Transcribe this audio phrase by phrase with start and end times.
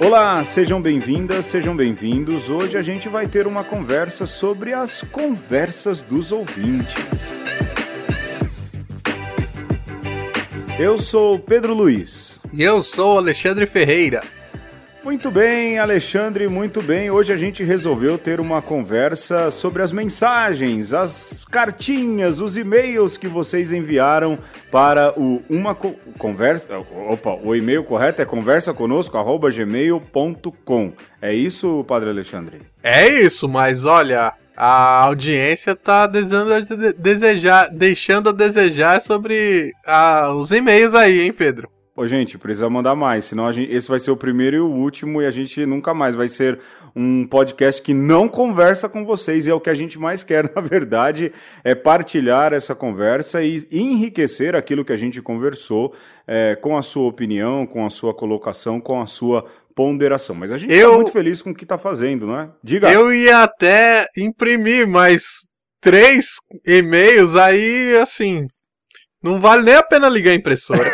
[0.00, 2.48] Olá, sejam bem-vindas, sejam bem-vindos.
[2.48, 6.94] Hoje a gente vai ter uma conversa sobre as conversas dos ouvintes.
[10.78, 12.40] Eu sou Pedro Luiz.
[12.52, 14.20] E eu sou Alexandre Ferreira.
[15.08, 17.10] Muito bem, Alexandre, muito bem.
[17.10, 23.26] Hoje a gente resolveu ter uma conversa sobre as mensagens, as cartinhas, os e-mails que
[23.26, 24.38] vocês enviaram
[24.70, 26.78] para o uma co conversa.
[26.78, 28.70] Opa, o e-mail correto é conversa
[29.50, 30.92] gmail.com.
[31.22, 32.60] É isso, Padre Alexandre?
[32.82, 36.60] É isso, mas olha, a audiência está desejando a
[36.92, 41.77] desejar, deixando a desejar sobre ah, os e-mails aí, hein, Pedro?
[41.98, 45.20] Ô, gente, precisa mandar mais, senão gente, esse vai ser o primeiro e o último
[45.20, 46.60] e a gente nunca mais vai ser
[46.94, 49.48] um podcast que não conversa com vocês.
[49.48, 51.32] E é o que a gente mais quer, na verdade,
[51.64, 55.92] é partilhar essa conversa e enriquecer aquilo que a gente conversou
[56.24, 59.44] é, com a sua opinião, com a sua colocação, com a sua
[59.74, 60.36] ponderação.
[60.36, 62.48] Mas a gente está muito feliz com o que está fazendo, não é?
[62.62, 62.92] Diga.
[62.92, 65.48] Eu ia até imprimir mais
[65.80, 68.46] três e-mails aí, assim,
[69.22, 70.90] não vale nem a pena ligar a impressora.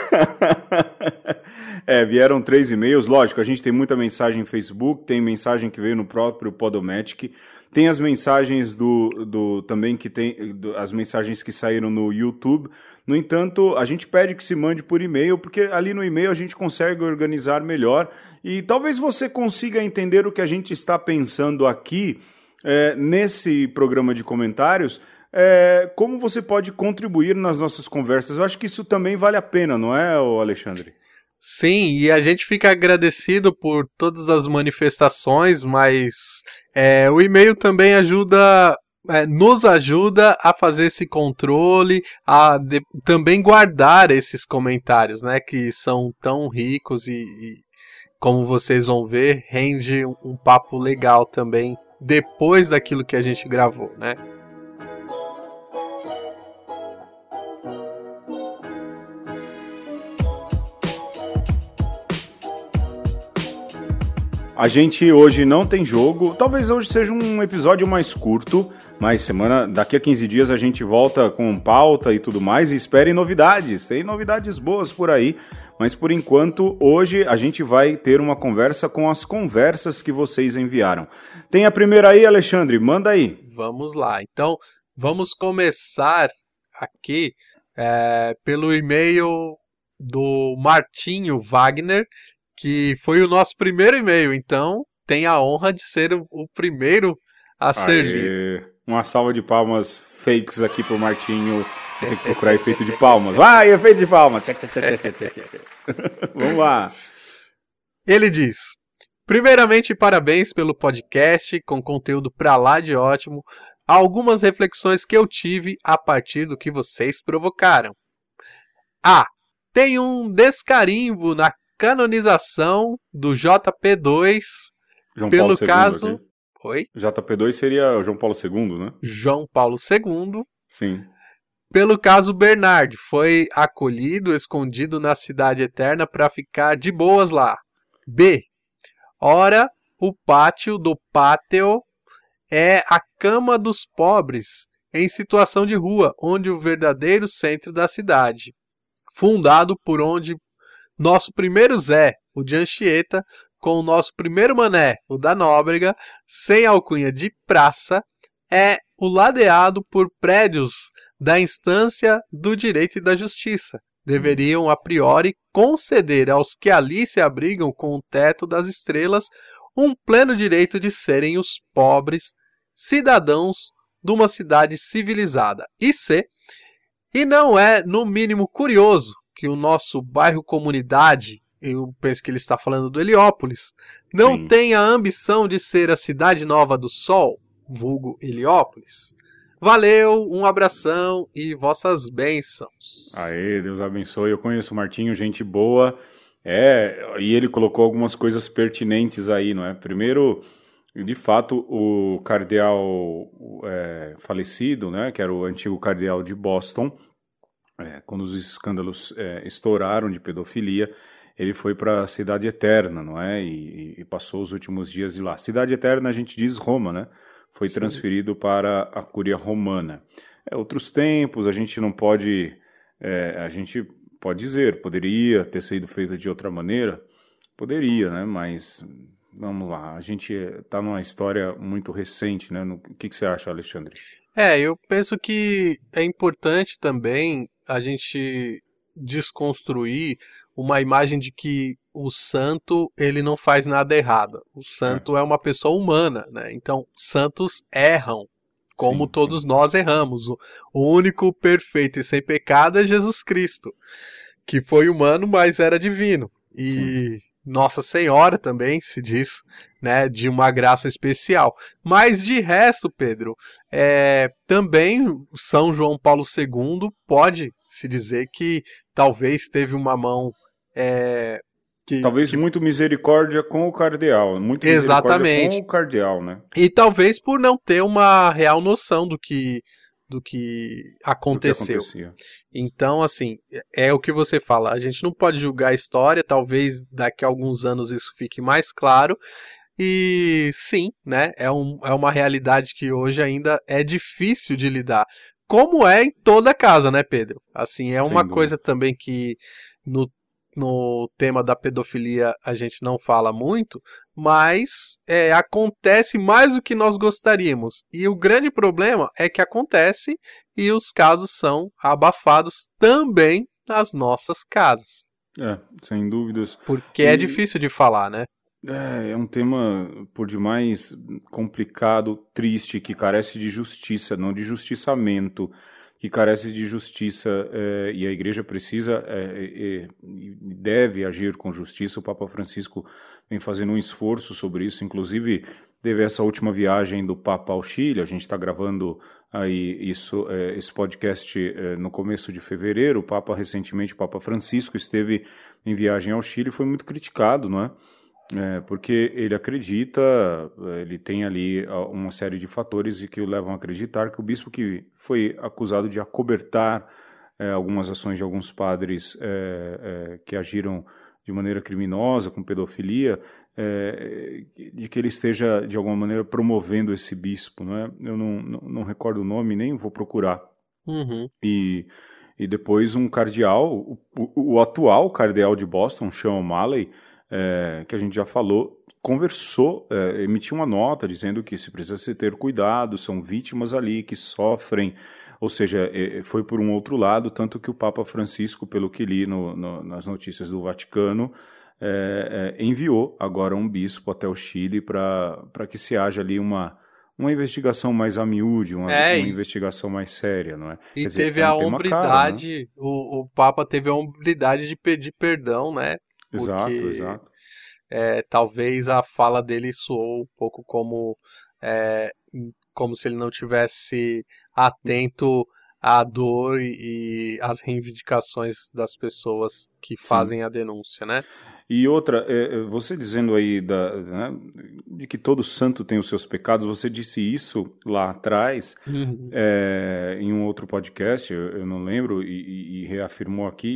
[1.86, 3.06] é, vieram três e-mails.
[3.06, 7.32] Lógico, a gente tem muita mensagem no Facebook, tem mensagem que veio no próprio Podomatic,
[7.72, 12.70] tem as mensagens do, do também que tem do, as mensagens que saíram no YouTube.
[13.06, 16.34] No entanto, a gente pede que se mande por e-mail, porque ali no e-mail a
[16.34, 18.08] gente consegue organizar melhor
[18.42, 22.18] e talvez você consiga entender o que a gente está pensando aqui
[22.64, 25.00] é, nesse programa de comentários
[25.36, 28.38] é, como você pode contribuir nas nossas conversas.
[28.38, 30.92] Eu acho que isso também vale a pena, não é, Alexandre?
[31.38, 36.14] Sim, e a gente fica agradecido por todas as manifestações, mas
[36.74, 38.78] é, o e-mail também ajuda,
[39.10, 45.70] é, nos ajuda a fazer esse controle, a de, também guardar esses comentários, né, que
[45.72, 47.56] são tão ricos e, e
[48.18, 53.46] como vocês vão ver, rende um, um papo legal também depois daquilo que a gente
[53.46, 54.14] gravou, né?
[64.56, 66.32] A gente hoje não tem jogo.
[66.32, 70.84] Talvez hoje seja um episódio mais curto, mas semana daqui a 15 dias a gente
[70.84, 72.70] volta com pauta e tudo mais.
[72.70, 73.88] E esperem novidades.
[73.88, 75.36] Tem novidades boas por aí.
[75.76, 80.56] Mas por enquanto, hoje a gente vai ter uma conversa com as conversas que vocês
[80.56, 81.08] enviaram.
[81.50, 82.78] Tem a primeira aí, Alexandre?
[82.78, 83.36] Manda aí.
[83.56, 84.22] Vamos lá.
[84.22, 84.56] Então,
[84.96, 86.28] vamos começar
[86.80, 87.32] aqui
[87.76, 89.56] é, pelo e-mail
[89.98, 92.06] do Martinho Wagner
[92.56, 97.18] que foi o nosso primeiro e-mail, então tem a honra de ser o, o primeiro
[97.58, 97.74] a Aê.
[97.74, 98.66] ser lido.
[98.86, 101.64] Uma salva de palmas fakes aqui pro Martinho.
[102.00, 103.34] Tem que procurar efeito de palmas.
[103.34, 104.46] Vai, efeito de palmas.
[106.34, 106.92] Vamos lá.
[108.06, 108.56] Ele diz:
[109.26, 113.42] Primeiramente, parabéns pelo podcast, com conteúdo pra lá de ótimo.
[113.86, 117.92] Algumas reflexões que eu tive a partir do que vocês provocaram.
[119.02, 119.26] A.
[119.72, 124.40] Tem um descarimbo na canonização do JP2
[125.16, 126.06] João pelo Paulo caso.
[126.08, 126.24] Aqui.
[126.64, 126.84] Oi?
[126.96, 128.92] JP2 seria João Paulo II, né?
[129.02, 130.42] João Paulo II.
[130.68, 131.04] Sim.
[131.72, 137.56] Pelo caso Bernard, foi acolhido, escondido na cidade eterna para ficar de boas lá.
[138.06, 138.44] B.
[139.20, 139.68] Ora,
[139.98, 141.82] o pátio do pátio
[142.50, 148.54] é a cama dos pobres em situação de rua, onde o verdadeiro centro da cidade,
[149.16, 150.36] fundado por onde
[150.98, 153.24] nosso primeiro Zé, o de Anchieta,
[153.58, 155.96] com o nosso primeiro Mané, o da Nóbrega,
[156.26, 158.02] sem alcunha de praça,
[158.50, 160.74] é o ladeado por prédios
[161.18, 163.80] da instância do direito e da justiça.
[164.04, 169.24] Deveriam, a priori, conceder aos que ali se abrigam com o teto das estrelas
[169.76, 172.34] um pleno direito de serem os pobres
[172.74, 173.72] cidadãos
[174.02, 175.66] de uma cidade civilizada.
[175.80, 176.26] E C.
[177.14, 179.14] E não é, no mínimo, curioso
[179.44, 183.74] que o nosso bairro comunidade, eu penso que ele está falando do Heliópolis,
[184.10, 184.48] não Sim.
[184.48, 187.38] tem a ambição de ser a cidade nova do Sol,
[187.68, 189.14] vulgo Heliópolis.
[189.60, 193.12] Valeu, um abração e vossas bênçãos.
[193.18, 194.30] Aê, Deus abençoe.
[194.30, 195.98] Eu conheço o Martinho, gente boa.
[196.42, 199.74] É, e ele colocou algumas coisas pertinentes aí, não é?
[199.74, 200.40] Primeiro,
[200.96, 203.30] de fato, o cardeal
[203.64, 206.96] é, falecido, né, que era o antigo cardeal de Boston,
[207.78, 210.94] é, quando os escândalos é, estouraram de pedofilia,
[211.36, 213.42] ele foi para a Cidade Eterna, não é?
[213.42, 215.36] E, e, passou os últimos dias de lá.
[215.36, 217.08] Cidade Eterna a gente diz Roma, né?
[217.52, 217.80] Foi Sim.
[217.80, 220.02] transferido para a Cúria Romana.
[220.48, 222.56] É, outros tempos, a gente não pode,
[223.00, 223.82] é, a gente
[224.20, 227.02] pode dizer, poderia ter sido feito de outra maneira,
[227.56, 228.24] Poderia, né?
[228.24, 228.84] Mas
[229.32, 232.62] vamos lá, a gente está numa história muito recente, né?
[232.64, 233.94] O que, que você acha, Alexandre?
[234.36, 238.62] É, eu penso que é importante também a gente
[238.94, 240.18] desconstruir
[240.56, 244.44] uma imagem de que o santo ele não faz nada errado.
[244.52, 246.52] O santo é, é uma pessoa humana, né?
[246.52, 248.28] Então santos erram,
[248.76, 249.48] como sim, todos sim.
[249.48, 250.28] nós erramos.
[250.28, 250.38] O,
[250.72, 253.72] único perfeito e sem pecado é Jesus Cristo,
[254.44, 256.30] que foi humano, mas era divino.
[256.54, 257.33] E sim.
[257.44, 259.42] Nossa Senhora também se diz,
[259.80, 261.54] né, de uma graça especial.
[261.82, 263.34] Mas de resto, Pedro,
[263.70, 268.62] é, também São João Paulo II pode se dizer que
[268.94, 270.30] talvez teve uma mão
[270.74, 271.40] é,
[271.86, 272.36] que, talvez que...
[272.36, 275.56] muito misericórdia com o cardeal, muito Exatamente.
[275.58, 276.40] com o cardeal, né?
[276.56, 279.60] E talvez por não ter uma real noção do que
[280.08, 281.80] do que aconteceu.
[281.80, 283.38] Do que então, assim,
[283.74, 284.72] é o que você fala.
[284.72, 286.22] A gente não pode julgar a história.
[286.22, 289.16] Talvez daqui a alguns anos isso fique mais claro.
[289.78, 291.32] E sim, né?
[291.36, 295.04] É, um, é uma realidade que hoje ainda é difícil de lidar.
[295.46, 297.40] Como é em toda casa, né, Pedro?
[297.54, 299.36] Assim, é uma coisa também que
[299.84, 300.08] no
[300.56, 303.80] no tema da pedofilia a gente não fala muito,
[304.16, 307.84] mas é, acontece mais do que nós gostaríamos.
[307.92, 310.18] E o grande problema é que acontece
[310.56, 315.08] e os casos são abafados também nas nossas casas.
[315.40, 316.56] É, sem dúvidas.
[316.64, 317.14] Porque é e...
[317.14, 318.24] é difícil de falar, né?
[318.66, 320.96] É, é um tema por demais
[321.30, 325.50] complicado, triste, que carece de justiça, não de justiçamento
[326.04, 329.02] que carece de justiça é, e a igreja precisa
[329.38, 329.88] e é,
[330.38, 331.98] deve agir com justiça.
[331.98, 332.84] O Papa Francisco
[333.30, 335.46] vem fazendo um esforço sobre isso, inclusive
[335.80, 338.02] teve essa última viagem do Papa ao Chile.
[338.02, 339.00] A gente está gravando
[339.32, 341.40] aí isso, esse podcast
[341.78, 343.00] no começo de fevereiro.
[343.00, 345.24] O Papa recentemente, o Papa Francisco esteve
[345.64, 347.70] em viagem ao Chile, foi muito criticado, não é?
[348.32, 350.00] É, porque ele acredita,
[350.80, 354.50] ele tem ali uma série de fatores que o levam a acreditar que o bispo
[354.50, 356.88] que foi acusado de acobertar
[357.38, 359.80] é, algumas ações de alguns padres é,
[360.14, 360.86] é que agiram
[361.24, 363.20] de maneira criminosa, com pedofilia,
[363.56, 367.90] é, de que ele esteja de alguma maneira promovendo esse bispo, não é?
[368.00, 370.42] Eu não, não, não recordo o nome, nem vou procurar.
[370.86, 371.28] Uhum.
[371.42, 371.86] E,
[372.38, 376.90] e depois um cardeal, o, o, o atual cardeal de Boston, Sean O'Malley,
[377.34, 381.96] é, que a gente já falou, conversou, é, emitiu uma nota dizendo que se precisa
[381.96, 384.94] se ter cuidado, são vítimas ali que sofrem,
[385.40, 389.04] ou seja, é, foi por um outro lado, tanto que o Papa Francisco, pelo que
[389.04, 391.32] li no, no, nas notícias do Vaticano,
[391.80, 396.78] é, é, enviou agora um bispo até o Chile para que se haja ali uma,
[397.18, 400.78] uma investigação mais a miúde, uma, é, uma investigação mais séria, não é?
[400.94, 402.66] E Quer teve dizer, é a hombridade, cara, né?
[402.76, 405.96] o, o Papa teve a hombridade de pedir perdão, né?
[406.36, 407.30] Exato, exato.
[407.90, 411.16] É, talvez a fala dele soou um pouco como,
[411.62, 412.12] é,
[412.72, 415.46] como se ele não tivesse atento
[415.80, 420.44] à dor e, e às reivindicações das pessoas que fazem Sim.
[420.44, 421.22] a denúncia, né?
[421.68, 424.36] E outra, é, você dizendo aí da, né,
[424.86, 429.30] de que todo santo tem os seus pecados, você disse isso lá atrás, uhum.
[429.32, 433.68] é, em um outro podcast, eu, eu não lembro, e, e, reafirmou aqui,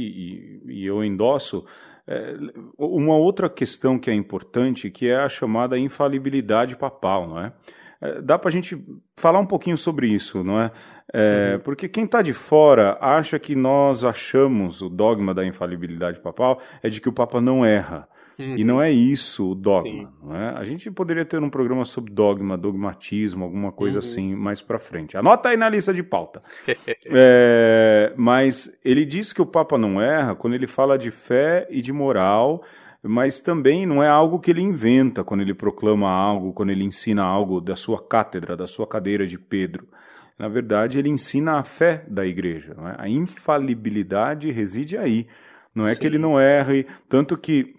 [0.66, 1.65] e, e eu endosso,
[2.08, 2.34] é,
[2.79, 7.53] uma outra questão que é importante, que é a chamada infalibilidade papal, não é?
[8.00, 8.82] é dá para a gente
[9.15, 10.72] falar um pouquinho sobre isso, não é?
[11.12, 16.60] é porque quem está de fora acha que nós achamos o dogma da infalibilidade papal
[16.82, 18.08] é de que o Papa não erra.
[18.39, 18.57] Uhum.
[18.57, 20.13] E não é isso o dogma.
[20.31, 20.59] É?
[20.59, 23.99] A gente poderia ter um programa sobre dogma, dogmatismo, alguma coisa uhum.
[23.99, 25.17] assim mais para frente.
[25.17, 26.41] Anota aí na lista de pauta.
[27.07, 31.81] é, mas ele diz que o Papa não erra quando ele fala de fé e
[31.81, 32.63] de moral,
[33.03, 37.25] mas também não é algo que ele inventa quando ele proclama algo, quando ele ensina
[37.25, 39.89] algo da sua cátedra, da sua cadeira de Pedro.
[40.39, 42.77] Na verdade, ele ensina a fé da igreja.
[42.97, 43.03] É?
[43.03, 45.27] A infalibilidade reside aí.
[45.75, 46.01] Não é Sim.
[46.01, 47.78] que ele não erre, tanto que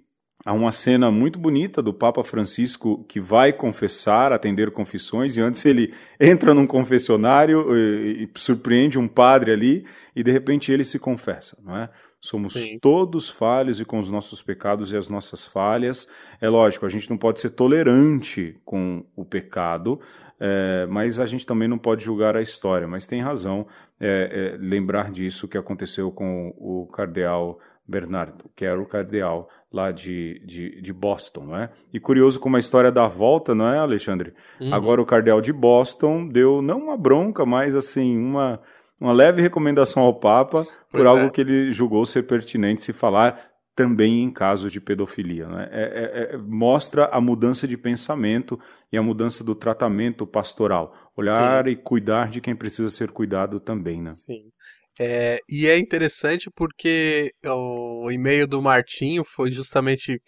[0.50, 5.64] Há uma cena muito bonita do Papa Francisco que vai confessar, atender confissões, e antes
[5.64, 10.98] ele entra num confessionário e, e surpreende um padre ali, e de repente ele se
[10.98, 11.88] confessa, não é?
[12.20, 12.80] Somos Sim.
[12.82, 16.08] todos falhos e com os nossos pecados e as nossas falhas.
[16.42, 20.02] É lógico, a gente não pode ser tolerante com o pecado,
[20.40, 22.88] é, mas a gente também não pode julgar a história.
[22.88, 23.68] Mas tem razão
[24.00, 29.92] é, é, lembrar disso que aconteceu com o cardeal Bernardo, que era o cardeal lá
[29.92, 31.70] de, de, de, Boston, não é?
[31.94, 34.34] E curioso como a história dá volta, não é, Alexandre?
[34.60, 34.74] Uhum.
[34.74, 38.60] Agora o cardeal de Boston deu não uma bronca, mas assim, uma,
[39.00, 41.30] uma leve recomendação ao Papa por pois algo é.
[41.30, 43.50] que ele julgou ser pertinente se falar
[43.80, 45.48] também em casos de pedofilia.
[45.48, 45.70] Né?
[45.72, 48.60] É, é, é, mostra a mudança de pensamento
[48.92, 50.94] e a mudança do tratamento pastoral.
[51.16, 51.72] Olhar Sim.
[51.72, 54.02] e cuidar de quem precisa ser cuidado também.
[54.02, 54.12] Né?
[54.12, 54.52] Sim.
[55.00, 60.22] É, e é interessante porque o e-mail do Martinho foi justamente.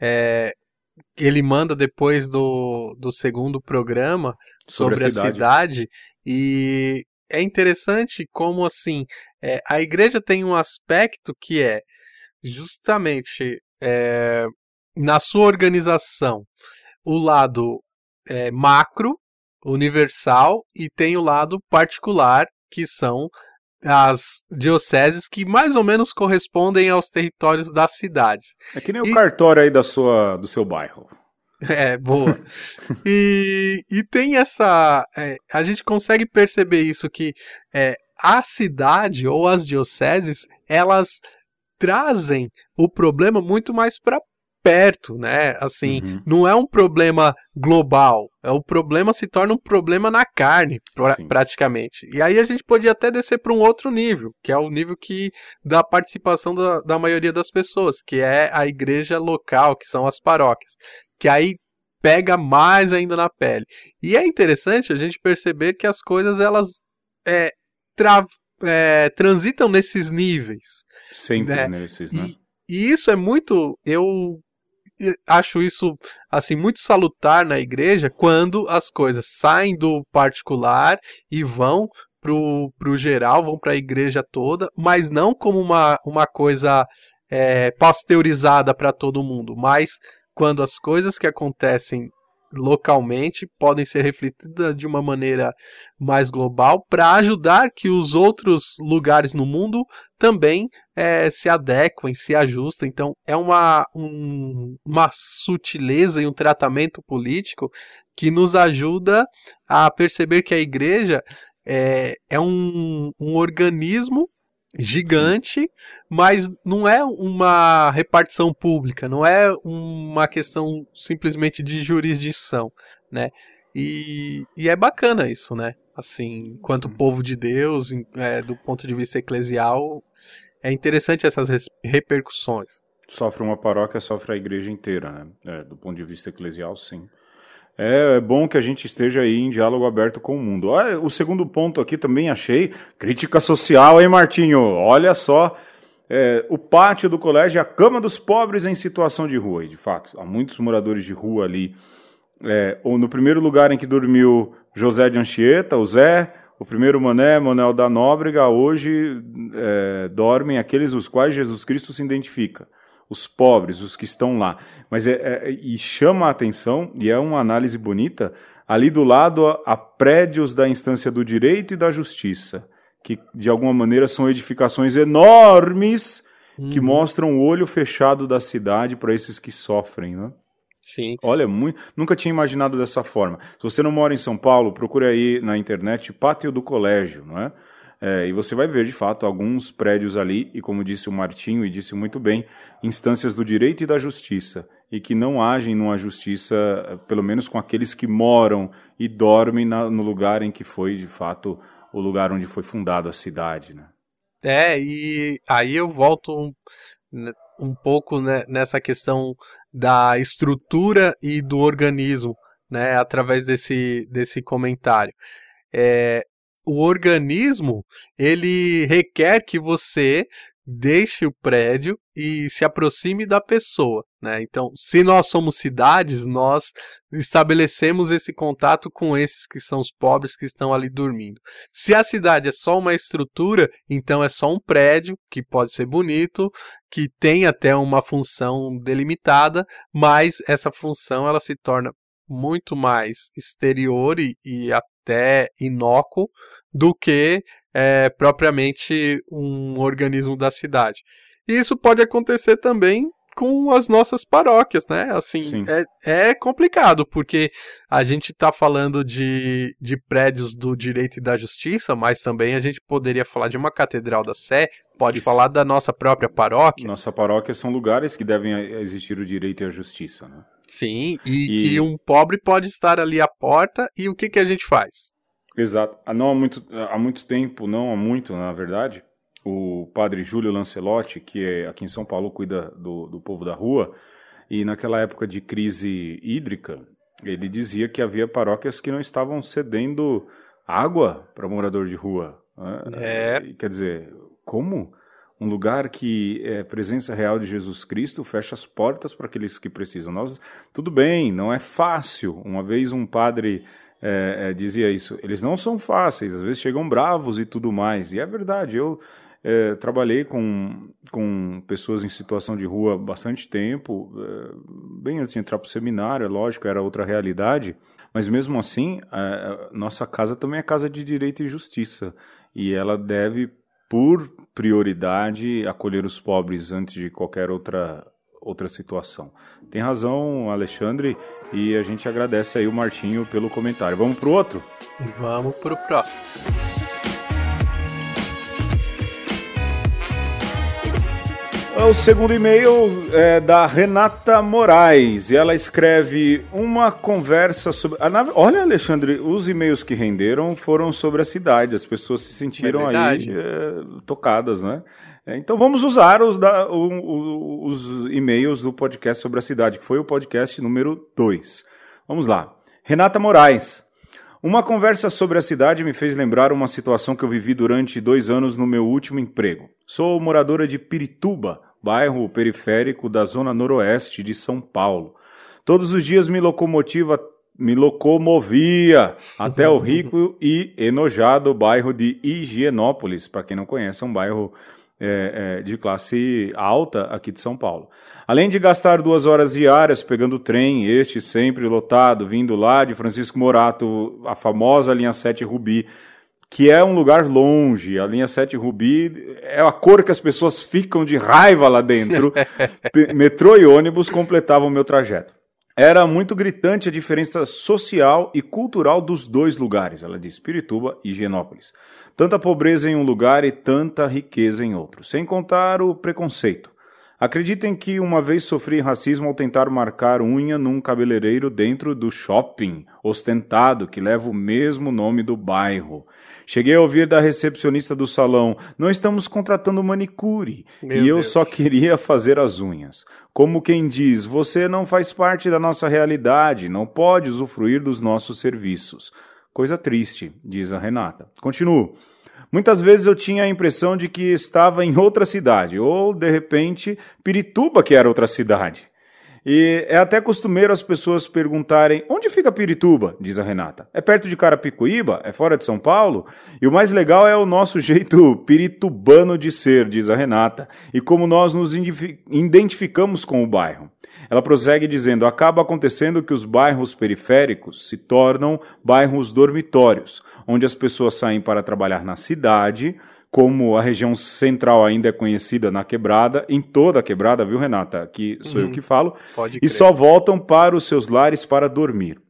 [0.00, 0.52] É,
[1.16, 4.34] ele manda depois do, do segundo programa
[4.68, 5.28] sobre, sobre a, cidade.
[5.28, 5.88] a, cidade.
[6.26, 9.04] e é interessante como assim
[9.40, 11.82] é, a igreja tem um aspecto que é
[12.42, 14.44] justamente é,
[14.96, 16.44] na sua organização
[17.04, 17.80] o lado
[18.28, 19.18] é, macro,
[19.64, 23.28] universal, e tem o lado particular, que são
[23.84, 28.56] as dioceses que mais ou menos correspondem aos territórios das cidades.
[28.74, 29.10] É que nem e...
[29.10, 31.06] o cartório aí da sua, do seu bairro.
[31.68, 32.38] É, boa.
[33.04, 35.04] e, e tem essa.
[35.16, 37.34] É, a gente consegue perceber isso que
[37.74, 41.20] é, a cidade ou as dioceses, elas
[41.76, 44.20] trazem o problema muito mais para
[44.68, 45.56] perto, né?
[45.60, 46.22] Assim, uhum.
[46.26, 51.16] não é um problema global, é o problema se torna um problema na carne, pra,
[51.26, 52.06] praticamente.
[52.12, 54.94] E aí a gente podia até descer para um outro nível, que é o nível
[54.94, 55.30] que
[55.64, 60.20] da participação da, da maioria das pessoas, que é a igreja local, que são as
[60.20, 60.74] paróquias,
[61.18, 61.54] que aí
[62.02, 63.64] pega mais ainda na pele.
[64.02, 66.82] E é interessante a gente perceber que as coisas elas
[67.26, 67.50] é,
[67.96, 68.22] tra
[68.62, 70.84] é, transitam nesses níveis.
[71.10, 71.68] Sempre né?
[71.68, 72.28] nesses, né?
[72.68, 73.78] E, e, isso é muito.
[73.82, 74.40] Eu
[75.26, 75.96] acho isso
[76.30, 80.98] assim muito salutar na igreja quando as coisas saem do particular
[81.30, 81.88] e vão
[82.20, 86.86] pro, pro geral, vão para a igreja toda, mas não como uma, uma coisa
[87.30, 89.90] é, pasteurizada para todo mundo, mas
[90.34, 92.08] quando as coisas que acontecem
[92.52, 95.52] localmente podem ser refletidas de uma maneira
[95.98, 99.84] mais global para ajudar que os outros lugares no mundo
[100.18, 102.88] também é, se adequem, se ajustem.
[102.88, 107.70] Então é uma, um, uma sutileza e um tratamento político
[108.16, 109.24] que nos ajuda
[109.66, 111.22] a perceber que a igreja
[111.66, 114.28] é, é um, um organismo
[114.76, 115.70] gigante,
[116.08, 122.70] mas não é uma repartição pública, não é uma questão simplesmente de jurisdição,
[123.10, 123.30] né?
[123.74, 125.74] E, e é bacana isso, né?
[125.96, 126.94] Assim, enquanto uhum.
[126.94, 130.02] povo de Deus, é, do ponto de vista eclesial,
[130.62, 131.48] é interessante essas
[131.84, 132.80] repercussões.
[133.08, 135.26] Sofre uma paróquia, sofre a igreja inteira, né?
[135.44, 137.08] É, do ponto de vista eclesial, sim.
[137.80, 140.74] É, é bom que a gente esteja aí em diálogo aberto com o mundo.
[140.74, 144.60] Ah, o segundo ponto aqui também achei crítica social, hein, Martinho?
[144.60, 145.56] Olha só.
[146.10, 149.64] É, o pátio do colégio é a cama dos pobres em situação de rua.
[149.64, 151.76] E, de fato, há muitos moradores de rua ali.
[152.42, 157.00] É, ou no primeiro lugar em que dormiu José de Anchieta, o Zé, o primeiro
[157.00, 159.22] Mané, Manuel da Nóbrega, hoje
[159.54, 162.66] é, dormem aqueles os quais Jesus Cristo se identifica
[163.08, 164.58] os pobres, os que estão lá.
[164.90, 168.32] Mas é, é, e chama a atenção, e é uma análise bonita,
[168.66, 172.68] ali do lado há prédios da instância do direito e da justiça,
[173.02, 176.22] que de alguma maneira são edificações enormes
[176.58, 176.70] uhum.
[176.70, 180.30] que mostram o olho fechado da cidade para esses que sofrem, né?
[180.82, 181.16] Sim.
[181.22, 183.38] Olha, muito, nunca tinha imaginado dessa forma.
[183.58, 187.38] Se você não mora em São Paulo, procure aí na internet Pátio do Colégio, não
[187.38, 187.52] é?
[188.00, 191.64] É, e você vai ver, de fato, alguns prédios ali, e como disse o Martinho,
[191.64, 192.46] e disse muito bem,
[192.82, 196.56] instâncias do direito e da justiça, e que não agem numa justiça,
[197.08, 201.08] pelo menos com aqueles que moram e dormem na, no lugar em que foi, de
[201.08, 201.58] fato,
[201.92, 203.74] o lugar onde foi fundada a cidade.
[203.74, 203.88] Né?
[204.42, 206.52] É, e aí eu volto um,
[207.12, 209.34] né, um pouco né, nessa questão
[209.72, 212.36] da estrutura e do organismo,
[212.70, 215.12] né, através desse, desse comentário.
[215.72, 216.24] É,
[216.68, 217.84] o organismo
[218.18, 220.26] ele requer que você
[220.70, 224.42] deixe o prédio e se aproxime da pessoa, né?
[224.42, 226.72] Então, se nós somos cidades, nós
[227.10, 231.40] estabelecemos esse contato com esses que são os pobres que estão ali dormindo.
[231.72, 235.86] Se a cidade é só uma estrutura, então é só um prédio que pode ser
[235.86, 236.50] bonito,
[236.90, 241.90] que tem até uma função delimitada, mas essa função ela se torna
[242.28, 244.70] muito mais exterior e, e
[245.08, 246.28] até inócuo
[246.72, 251.02] do que é, propriamente um organismo da cidade.
[251.48, 255.10] E isso pode acontecer também com as nossas paróquias, né?
[255.12, 255.62] Assim,
[256.04, 257.52] é, é complicado, porque
[257.88, 262.60] a gente está falando de, de prédios do direito e da justiça, mas também a
[262.60, 266.86] gente poderia falar de uma catedral da Sé, pode falar da nossa própria paróquia.
[266.86, 270.44] Nossa paróquia são lugares que devem existir o direito e a justiça, né?
[270.68, 271.62] Sim, e, e...
[271.62, 275.14] que um pobre pode estar ali à porta e o que, que a gente faz?
[275.56, 275.96] Exato.
[276.14, 279.02] Não há muito, há muito tempo, não há muito, na verdade,
[279.44, 283.54] o padre Júlio Lancelotti, que é, aqui em São Paulo cuida do, do povo da
[283.54, 283.94] rua,
[284.50, 286.86] e naquela época de crise hídrica,
[287.24, 290.26] ele dizia que havia paróquias que não estavam cedendo
[290.66, 292.40] água para morador de rua.
[292.56, 292.82] Né?
[292.94, 293.52] É.
[293.58, 294.92] Quer dizer, como
[295.40, 299.70] um lugar que é presença real de Jesus Cristo fecha as portas para aqueles que
[299.70, 300.12] precisam.
[300.12, 300.40] Nós,
[300.72, 302.40] tudo bem, não é fácil.
[302.44, 303.64] Uma vez um padre
[304.02, 305.18] é, é, dizia isso.
[305.22, 308.12] Eles não são fáceis, às vezes chegam bravos e tudo mais.
[308.12, 309.00] E é verdade, eu
[309.42, 314.54] é, trabalhei com, com pessoas em situação de rua bastante tempo, é,
[315.00, 317.76] bem antes de entrar para o seminário, é lógico, era outra realidade,
[318.12, 322.14] mas mesmo assim, a, a nossa casa também é casa de direito e justiça,
[322.54, 323.50] e ela deve,
[323.88, 328.06] por prioridade, acolher os pobres antes de qualquer outra
[328.40, 329.32] outra situação.
[329.70, 331.16] Tem razão, Alexandre,
[331.52, 333.96] e a gente agradece aí o Martinho pelo comentário.
[333.96, 334.62] Vamos para o outro?
[335.18, 336.77] Vamos para o próximo.
[341.86, 342.68] O segundo e-mail
[343.14, 347.96] é da Renata Moraes e ela escreve uma conversa sobre.
[348.34, 351.74] Olha, Alexandre, os e-mails que renderam foram sobre a cidade.
[351.74, 354.82] As pessoas se sentiram É aí é, tocadas, né?
[355.24, 359.78] É, Então vamos usar os, da- o- o- os e-mails do podcast sobre a cidade,
[359.78, 361.64] que foi o podcast número 2.
[362.06, 362.52] Vamos lá.
[362.82, 363.82] Renata Moraes.
[364.42, 368.28] Uma conversa sobre a cidade me fez lembrar uma situação que eu vivi durante dois
[368.30, 369.68] anos no meu último emprego.
[369.86, 375.14] Sou moradora de Pirituba, bairro periférico da zona noroeste de São Paulo.
[375.64, 377.18] Todos os dias me locomotiva
[377.58, 383.26] me locomovia até o rico e enojado bairro de Higienópolis.
[383.26, 384.52] Para quem não conhece, é um bairro
[385.00, 387.88] é, é, de classe alta aqui de São Paulo.
[388.28, 393.38] Além de gastar duas horas diárias pegando trem, este sempre lotado, vindo lá de Francisco
[393.38, 395.86] Morato, a famosa linha 7 Rubi,
[396.50, 397.98] que é um lugar longe.
[397.98, 402.32] A linha 7 Rubi é a cor que as pessoas ficam de raiva lá dentro.
[403.14, 405.34] Metrô e ônibus completavam o meu trajeto.
[405.76, 411.10] Era muito gritante a diferença social e cultural dos dois lugares, ela diz, Pirituba e
[411.10, 411.72] Higienópolis.
[412.16, 416.68] Tanta pobreza em um lugar e tanta riqueza em outro, sem contar o preconceito.
[417.20, 422.86] Acreditem que uma vez sofri racismo ao tentar marcar unha num cabeleireiro dentro do shopping
[423.02, 426.06] ostentado que leva o mesmo nome do bairro.
[426.46, 430.64] Cheguei a ouvir da recepcionista do salão: não estamos contratando manicure.
[430.80, 431.26] Meu e eu Deus.
[431.26, 433.04] só queria fazer as unhas.
[433.32, 438.38] Como quem diz, você não faz parte da nossa realidade, não pode usufruir dos nossos
[438.38, 439.12] serviços.
[439.52, 441.28] Coisa triste, diz a Renata.
[441.40, 441.96] Continuo.
[442.50, 446.98] Muitas vezes eu tinha a impressão de que estava em outra cidade, ou, de repente,
[447.22, 448.88] Pirituba, que era outra cidade.
[449.44, 453.16] E é até costumeiro as pessoas perguntarem: onde fica Pirituba?
[453.20, 453.88] Diz a Renata.
[453.92, 455.20] É perto de Carapicuíba?
[455.24, 456.26] É fora de São Paulo?
[456.60, 461.00] E o mais legal é o nosso jeito piritubano de ser, diz a Renata, e
[461.00, 463.90] como nós nos identificamos com o bairro.
[464.30, 470.74] Ela prossegue dizendo: acaba acontecendo que os bairros periféricos se tornam bairros dormitórios, onde as
[470.74, 472.96] pessoas saem para trabalhar na cidade,
[473.30, 478.02] como a região central ainda é conhecida na quebrada, em toda a quebrada, viu, Renata?
[478.02, 479.14] Aqui sou eu que falo.
[479.34, 479.70] Pode E crer.
[479.70, 482.20] só voltam para os seus lares para dormir.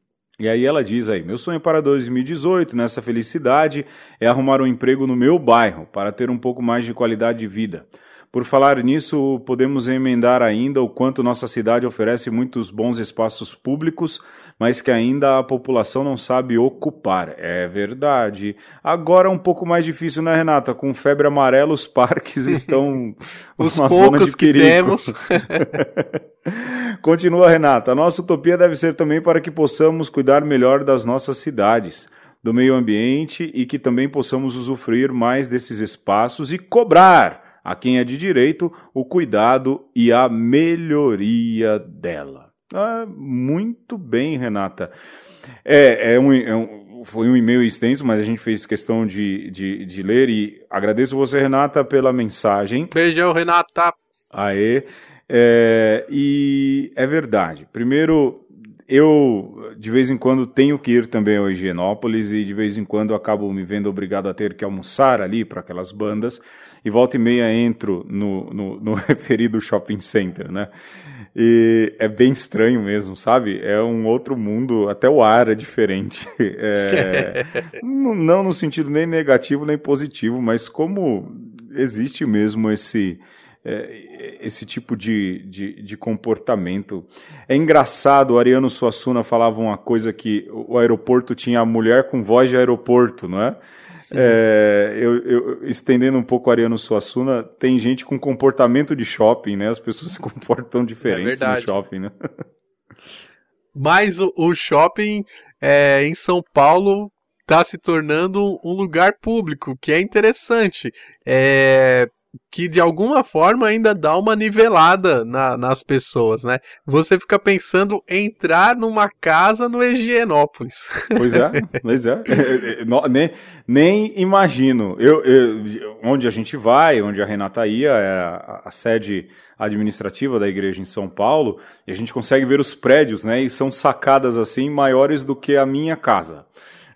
[0.41, 3.85] E aí ela diz aí, meu sonho para 2018, nessa felicidade,
[4.21, 7.49] é arrumar um emprego no meu bairro, para ter um pouco mais de qualidade de
[7.49, 7.87] vida.
[8.31, 14.21] Por falar nisso, podemos emendar ainda o quanto nossa cidade oferece muitos bons espaços públicos,
[14.59, 17.35] mas que ainda a população não sabe ocupar.
[17.39, 18.55] É verdade.
[18.85, 20.75] Agora um pouco mais difícil, né, Renata?
[20.75, 23.17] Com febre amarela, os parques estão
[23.57, 25.11] Os poucos de que temos.
[27.01, 27.93] Continua, Renata.
[27.93, 32.07] A nossa utopia deve ser também para que possamos cuidar melhor das nossas cidades,
[32.43, 37.99] do meio ambiente e que também possamos usufruir mais desses espaços e cobrar a quem
[37.99, 42.49] é de direito o cuidado e a melhoria dela.
[42.75, 44.91] Ah, muito bem, Renata.
[45.65, 49.51] É, é um, é um- foi um e-mail extenso, mas a gente fez questão de,
[49.51, 52.89] de, de ler e agradeço você, Renata, pela mensagem.
[52.93, 53.95] Beijão, Renata.
[54.33, 54.85] Aê.
[55.29, 57.67] É, e é verdade.
[57.73, 58.45] Primeiro,
[58.89, 62.85] eu de vez em quando tenho que ir também ao Higienópolis e de vez em
[62.85, 66.41] quando acabo me vendo obrigado a ter que almoçar ali para aquelas bandas
[66.85, 70.69] e volta e meia entro no, no, no referido shopping center, né?
[71.37, 73.61] E é bem estranho mesmo, sabe?
[73.63, 76.27] É um outro mundo, até o ar é diferente.
[76.41, 77.45] É,
[77.83, 81.31] não no sentido nem negativo nem positivo, mas como
[81.75, 83.19] existe mesmo esse
[83.65, 87.05] é, esse tipo de, de, de comportamento.
[87.49, 92.23] É engraçado, o Ariano Suassuna falava uma coisa que o aeroporto tinha a mulher com
[92.23, 93.57] voz de aeroporto, não é?
[94.15, 99.57] É, eu, eu, estendendo um pouco o Ariano Suassuna, tem gente com comportamento de shopping,
[99.57, 99.69] né?
[99.69, 102.13] As pessoas se comportam diferentes é no shopping, né?
[103.75, 105.25] Mas o, o shopping
[105.61, 107.11] é, em São Paulo
[107.43, 110.93] está se tornando um lugar público, que é interessante.
[111.25, 112.09] É,
[112.51, 116.59] que de alguma forma ainda dá uma nivelada na, nas pessoas, né?
[116.85, 120.89] Você fica pensando em entrar numa casa no Higienópolis.
[121.17, 121.51] Pois é,
[121.83, 122.13] pois é.
[122.13, 123.31] é, é nem,
[123.67, 124.97] nem imagino.
[124.99, 130.39] Eu, eu, onde a gente vai, onde a Renata ia, é a, a, sede administrativa
[130.39, 133.41] da igreja em São Paulo, e a gente consegue ver os prédios, né?
[133.41, 136.47] E são sacadas assim maiores do que a minha casa.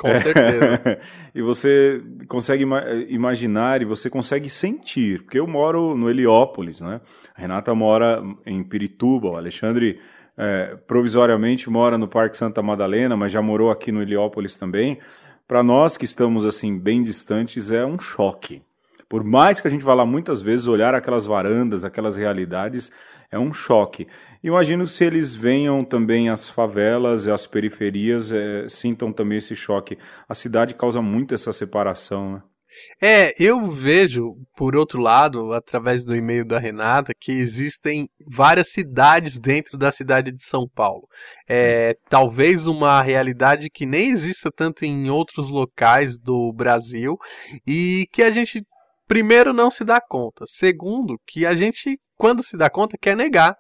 [0.02, 0.98] Com certeza.
[1.32, 2.64] e você consegue
[3.08, 7.00] imaginar e você consegue sentir, porque eu moro no Heliópolis, né?
[7.36, 10.00] A Renata mora em Pirituba, o Alexandre
[10.36, 14.98] é, provisoriamente mora no Parque Santa Madalena, mas já morou aqui no Heliópolis também.
[15.46, 18.62] Para nós que estamos assim bem distantes é um choque.
[19.08, 22.90] Por mais que a gente vá lá muitas vezes olhar aquelas varandas, aquelas realidades,
[23.33, 24.07] é um choque.
[24.45, 29.99] Imagino se eles venham também às favelas e às periferias, é, sintam também esse choque.
[30.29, 32.42] A cidade causa muito essa separação, né?
[33.01, 39.38] É, eu vejo, por outro lado, através do e-mail da Renata, que existem várias cidades
[39.38, 41.07] dentro da cidade de São Paulo.
[41.49, 47.18] É, talvez uma realidade que nem exista tanto em outros locais do Brasil
[47.66, 48.64] e que a gente,
[49.07, 50.45] primeiro, não se dá conta.
[50.47, 53.56] Segundo, que a gente, quando se dá conta, quer negar.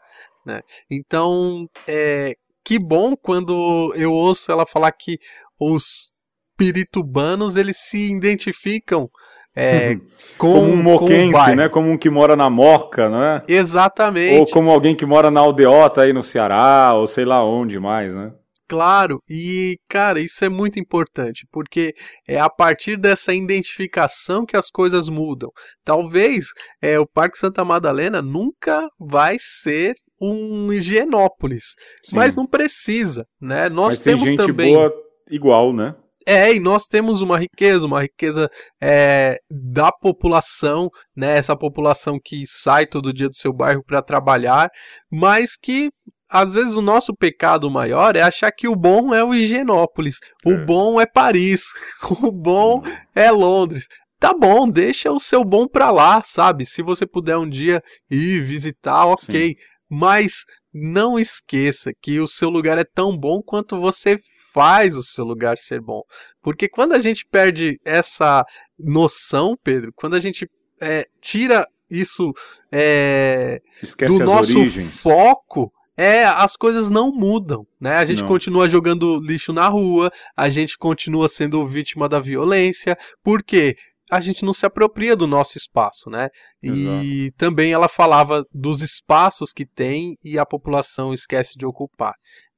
[0.46, 0.60] Né?
[0.88, 5.18] Então, é, que bom quando eu ouço ela falar que
[5.58, 6.14] os
[6.56, 9.10] piritubanos eles se identificam
[9.54, 9.96] é,
[10.38, 11.68] com, como um moquense, né?
[11.68, 13.42] Como um que mora na Moca, né?
[13.48, 14.38] Exatamente.
[14.38, 18.14] Ou como alguém que mora na Aldeota aí no Ceará, ou sei lá onde mais,
[18.14, 18.32] né?
[18.72, 21.92] Claro, e cara, isso é muito importante, porque
[22.26, 25.50] é a partir dessa identificação que as coisas mudam.
[25.84, 26.46] Talvez
[26.80, 32.16] é, o Parque Santa Madalena nunca vai ser um Higienópolis, Sim.
[32.16, 33.68] mas não precisa, né?
[33.68, 34.90] Nós mas temos tem gente também boa
[35.30, 35.94] igual, né?
[36.26, 38.48] É, e nós temos uma riqueza, uma riqueza
[38.80, 41.38] é, da população, né?
[41.38, 44.70] Essa população que sai todo dia do seu bairro para trabalhar,
[45.10, 45.90] mas que
[46.30, 50.52] às vezes o nosso pecado maior é achar que o bom é o Higienópolis, o
[50.52, 50.64] é.
[50.64, 51.62] bom é Paris,
[52.22, 52.82] o bom
[53.14, 53.86] é Londres.
[54.18, 56.64] Tá bom, deixa o seu bom pra lá, sabe?
[56.64, 59.48] Se você puder um dia ir visitar, ok.
[59.48, 59.54] Sim.
[59.90, 64.16] Mas não esqueça que o seu lugar é tão bom quanto você
[64.52, 66.02] faz o seu lugar ser bom.
[66.42, 68.44] Porque quando a gente perde essa
[68.78, 70.48] noção, Pedro, quando a gente
[70.80, 72.32] é, tira isso
[72.70, 73.60] é,
[74.06, 75.00] do nosso origens.
[75.00, 77.96] foco, é, as coisas não mudam, né?
[77.96, 78.28] A gente não.
[78.28, 83.76] continua jogando lixo na rua, a gente continua sendo vítima da violência, por quê?
[84.10, 86.28] A gente não se apropria do nosso espaço, né?
[86.62, 87.36] E Exato.
[87.38, 92.14] também ela falava dos espaços que tem e a população esquece de ocupar.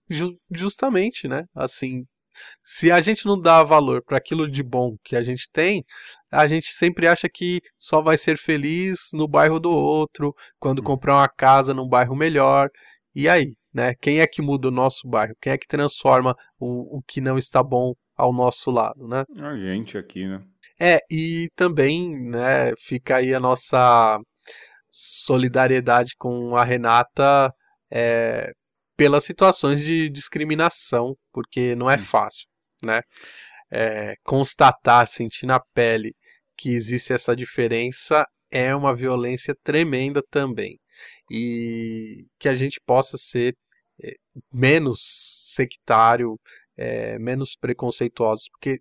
[0.08, 1.44] Ju justamente, né?
[1.54, 2.04] Assim,
[2.62, 5.84] se a gente não dá valor para aquilo de bom que a gente tem,
[6.30, 10.84] a gente sempre acha que só vai ser feliz no bairro do outro, quando hum.
[10.84, 12.68] comprar uma casa num bairro melhor.
[13.14, 13.94] E aí, né?
[14.00, 15.34] Quem é que muda o nosso bairro?
[15.40, 19.24] Quem é que transforma o, o que não está bom ao nosso lado, né?
[19.38, 20.42] A gente aqui, né?
[20.78, 24.18] É, e também, né, fica aí a nossa
[24.90, 27.52] solidariedade com a Renata
[27.90, 28.52] é,
[28.96, 32.46] pelas situações de discriminação, porque não é fácil,
[32.82, 33.00] né?
[33.70, 36.14] É, constatar, sentir na pele
[36.56, 40.78] que existe essa diferença é uma violência tremenda também
[41.30, 43.56] e que a gente possa ser
[44.00, 44.14] é,
[44.52, 45.00] menos
[45.54, 46.38] sectário,
[46.76, 48.78] é, menos preconceituosos, porque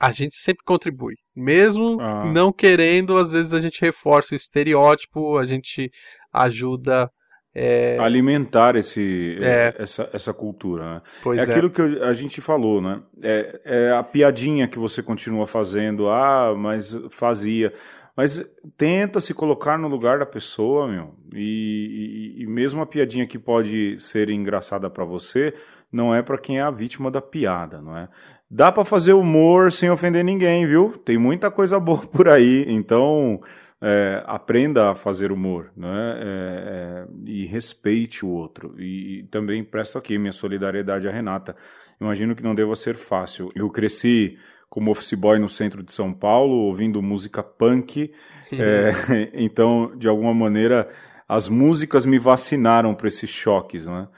[0.00, 1.14] a gente sempre contribui.
[1.36, 2.24] Mesmo ah.
[2.24, 5.90] não querendo, às vezes a gente reforça o estereótipo, a gente
[6.32, 7.10] ajuda.
[7.54, 7.98] É...
[7.98, 9.74] Alimentar esse, é.
[9.78, 10.94] essa, essa cultura.
[10.94, 11.02] Né?
[11.22, 13.00] Pois é aquilo que a gente falou, né?
[13.22, 16.08] É, é a piadinha que você continua fazendo.
[16.08, 17.72] Ah, mas fazia.
[18.16, 18.44] Mas
[18.76, 21.14] tenta se colocar no lugar da pessoa, meu.
[21.34, 25.54] E, e, e mesmo a piadinha que pode ser engraçada para você,
[25.92, 28.08] não é para quem é a vítima da piada, não é?
[28.48, 30.90] Dá para fazer humor sem ofender ninguém, viu?
[31.04, 33.40] Tem muita coisa boa por aí, então
[33.82, 36.18] é, aprenda a fazer humor, né?
[36.18, 38.74] É, é, e respeite o outro.
[38.78, 41.56] E, e também presto aqui minha solidariedade à Renata.
[42.00, 43.48] Imagino que não deva ser fácil.
[43.54, 44.38] Eu cresci
[44.68, 48.12] como office boy no centro de São Paulo, ouvindo música punk.
[48.52, 48.92] é,
[49.34, 50.88] então, de alguma maneira,
[51.26, 54.08] as músicas me vacinaram para esses choques, né?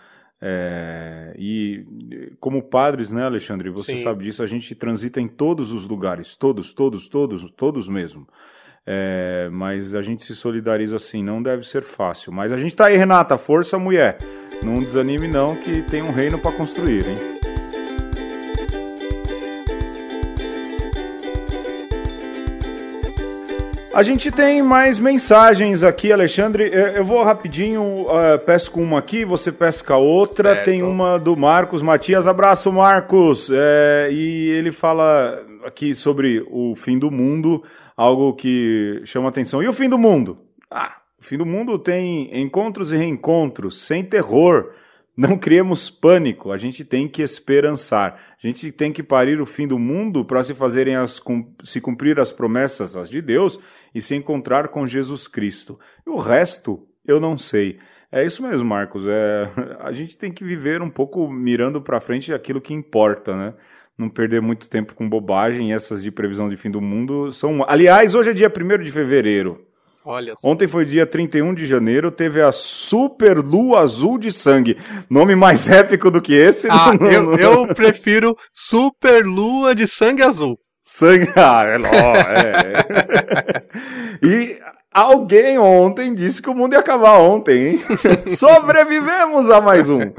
[0.45, 1.87] É, e
[2.41, 3.71] como padres, né, Alexandre?
[3.71, 4.03] Você Sim.
[4.03, 8.27] sabe disso, a gente transita em todos os lugares, todos, todos, todos, todos mesmo.
[8.87, 12.33] É, mas a gente se solidariza assim, não deve ser fácil.
[12.33, 14.19] Mas a gente tá aí, Renata, força mulher.
[14.63, 17.33] Não desanime não, que tem um reino para construir, hein?
[23.95, 26.71] A gente tem mais mensagens aqui, Alexandre.
[26.73, 30.55] Eu vou rapidinho, uh, pesco uma aqui, você pesca outra.
[30.55, 30.65] Certo.
[30.65, 32.27] Tem uma do Marcos Matias.
[32.27, 33.51] Abraço, Marcos.
[33.53, 37.63] É, e ele fala aqui sobre o fim do mundo,
[37.97, 39.63] algo que chama atenção.
[39.63, 40.39] E o fim do mundo?
[40.71, 44.73] Ah, o fim do mundo tem encontros e reencontros, sem terror.
[45.15, 48.19] Não criemos pânico, a gente tem que esperançar.
[48.43, 51.21] A gente tem que parir o fim do mundo para se fazerem as
[51.63, 53.59] se cumprir as promessas as de Deus
[53.95, 55.79] e se encontrar com Jesus Cristo.
[56.07, 57.79] E o resto eu não sei.
[58.11, 59.05] É isso mesmo, Marcos.
[59.07, 59.49] É,
[59.81, 63.55] a gente tem que viver um pouco mirando para frente aquilo que importa, né?
[63.97, 65.73] Não perder muito tempo com bobagem.
[65.73, 67.65] Essas de previsão de fim do mundo são.
[67.69, 69.67] Aliás, hoje é dia 1 de fevereiro.
[70.05, 70.49] Olha só.
[70.49, 74.77] Ontem foi dia 31 de janeiro, teve a Super Lua Azul de Sangue.
[75.09, 76.67] Nome mais épico do que esse?
[76.69, 80.59] Ah, não- eu, não- eu prefiro Super Lua de Sangue Azul.
[80.85, 81.29] Sangue.
[81.37, 83.65] Ah, é, ó, é.
[84.27, 84.59] E
[84.93, 87.81] alguém ontem disse que o mundo ia acabar ontem, hein?
[88.37, 90.01] Sobrevivemos a mais um.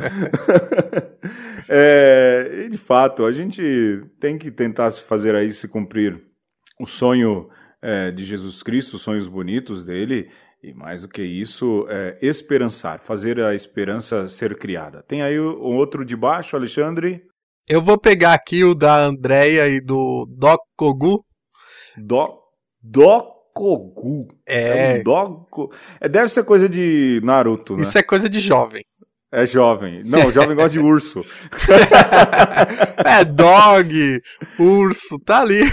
[1.69, 6.21] É, e de fato, a gente tem que tentar se fazer aí se cumprir
[6.79, 7.49] o sonho
[7.81, 10.29] é, de Jesus Cristo, os sonhos bonitos dele.
[10.61, 15.03] E mais do que isso, é, esperançar, fazer a esperança ser criada.
[15.03, 17.23] Tem aí o, o outro de baixo, Alexandre?
[17.67, 21.25] Eu vou pegar aqui o da Andrea e do Doc Kogu.
[21.97, 24.27] Do, Dokogu.
[24.45, 25.71] É, um Doco...
[26.01, 27.83] é, deve ser coisa de Naruto, né?
[27.83, 28.83] isso é coisa de jovem.
[29.31, 30.03] É jovem.
[30.05, 31.23] Não, jovem gosta de urso.
[33.05, 34.21] É dog,
[34.59, 35.61] urso, tá ali.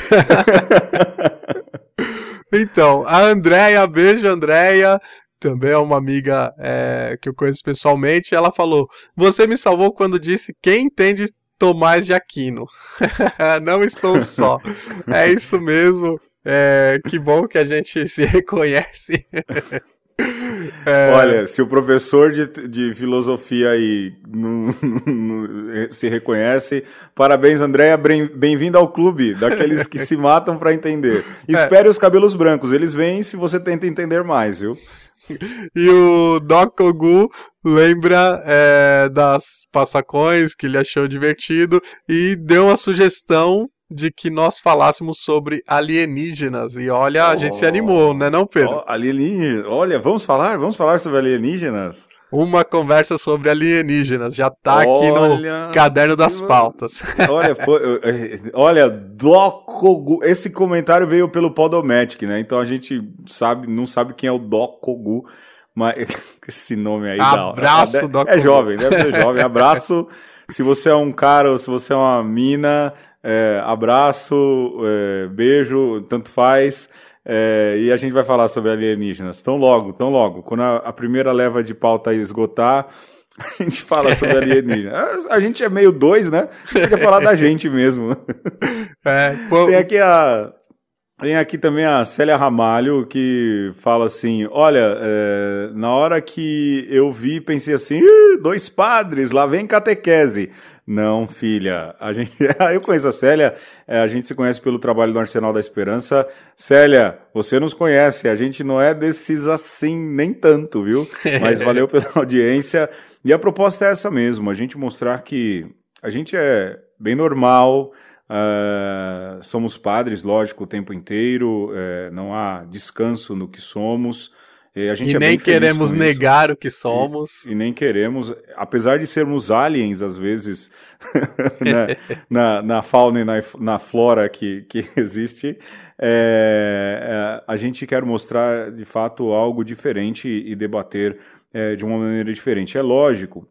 [2.52, 5.00] Então, a Andrea, beijo Andrea,
[5.38, 10.18] também é uma amiga é, que eu conheço pessoalmente, ela falou: Você me salvou quando
[10.18, 12.66] disse quem entende Tomás de Aquino.
[13.62, 14.58] Não estou só.
[15.06, 16.18] É isso mesmo.
[16.44, 19.26] É, que bom que a gente se reconhece.
[20.84, 24.74] É, Olha, se o professor de, de filosofia aí não-
[25.06, 27.96] não- se reconhece, parabéns, Andréia.
[27.96, 31.24] bem- Bem-vindo ao clube daqueles que se matam para entender.
[31.48, 31.52] É.
[31.52, 34.72] Espere os cabelos brancos, eles vêm se você tenta entender mais, viu?
[35.76, 37.30] E o Doc Kogu
[37.64, 44.60] lembra é, das passacões que ele achou divertido e deu uma sugestão de que nós
[44.60, 46.76] falássemos sobre alienígenas.
[46.76, 48.76] E olha, a gente se animou, né, não, Pedro?
[48.76, 49.66] Ó, alienígenas.
[49.66, 50.56] Olha, vamos falar?
[50.58, 52.08] Vamos falar sobre alienígenas?
[52.32, 54.36] Uma conversa sobre alienígenas.
[54.36, 57.02] Já tá aqui Olha, no caderno das pautas.
[57.28, 60.20] Olha, foi- eh, olha, Dokogu.
[60.22, 62.38] Esse comentário veio pelo Podomatic, né?
[62.38, 65.26] Então a gente sabe, não sabe quem é o Dokogu,
[65.74, 65.96] mas
[66.46, 68.30] esse nome aí dá- Abraço, é, Dokogu.
[68.30, 69.42] É jovem, deve ser jovem.
[69.42, 70.06] Abraço.
[70.50, 74.34] Se você é um cara ou se você é uma mina, é, abraço,
[74.82, 76.88] é, beijo, tanto faz.
[77.24, 79.42] É, e a gente vai falar sobre alienígenas.
[79.42, 80.42] Tão logo, tão logo.
[80.42, 82.88] Quando a, a primeira leva de pauta esgotar,
[83.38, 85.26] a gente fala sobre alienígenas.
[85.26, 86.48] A, a gente é meio dois, né?
[86.72, 88.16] Podia falar da gente mesmo.
[89.02, 90.52] É, pô, Tem aqui a.
[91.18, 97.10] Tem aqui também a Célia Ramalho que fala assim: Olha, é, na hora que eu
[97.10, 100.50] vi, pensei assim: "Ih, dois padres, lá vem catequese.
[100.92, 102.32] Não, filha, a gente,
[102.74, 103.54] eu conheço a Célia,
[103.86, 106.26] é, a gente se conhece pelo trabalho do Arsenal da Esperança.
[106.56, 111.06] Célia, você nos conhece, a gente não é desses assim, nem tanto, viu?
[111.40, 112.90] Mas valeu pela audiência.
[113.24, 115.64] E a proposta é essa mesmo: a gente mostrar que
[116.02, 117.92] a gente é bem normal.
[118.28, 124.32] ah, somos padres, lógico, o tempo inteiro, eh, não há descanso no que somos.
[124.74, 127.44] E, a gente e é nem queremos negar o que somos.
[127.46, 130.70] E nem queremos, apesar de sermos aliens às vezes
[131.60, 131.96] né,
[132.30, 135.58] na, na fauna e na, na flora que, que existe,
[135.98, 141.18] é, é, a gente quer mostrar de fato algo diferente e debater
[141.52, 142.78] é, de uma maneira diferente.
[142.78, 143.48] É lógico,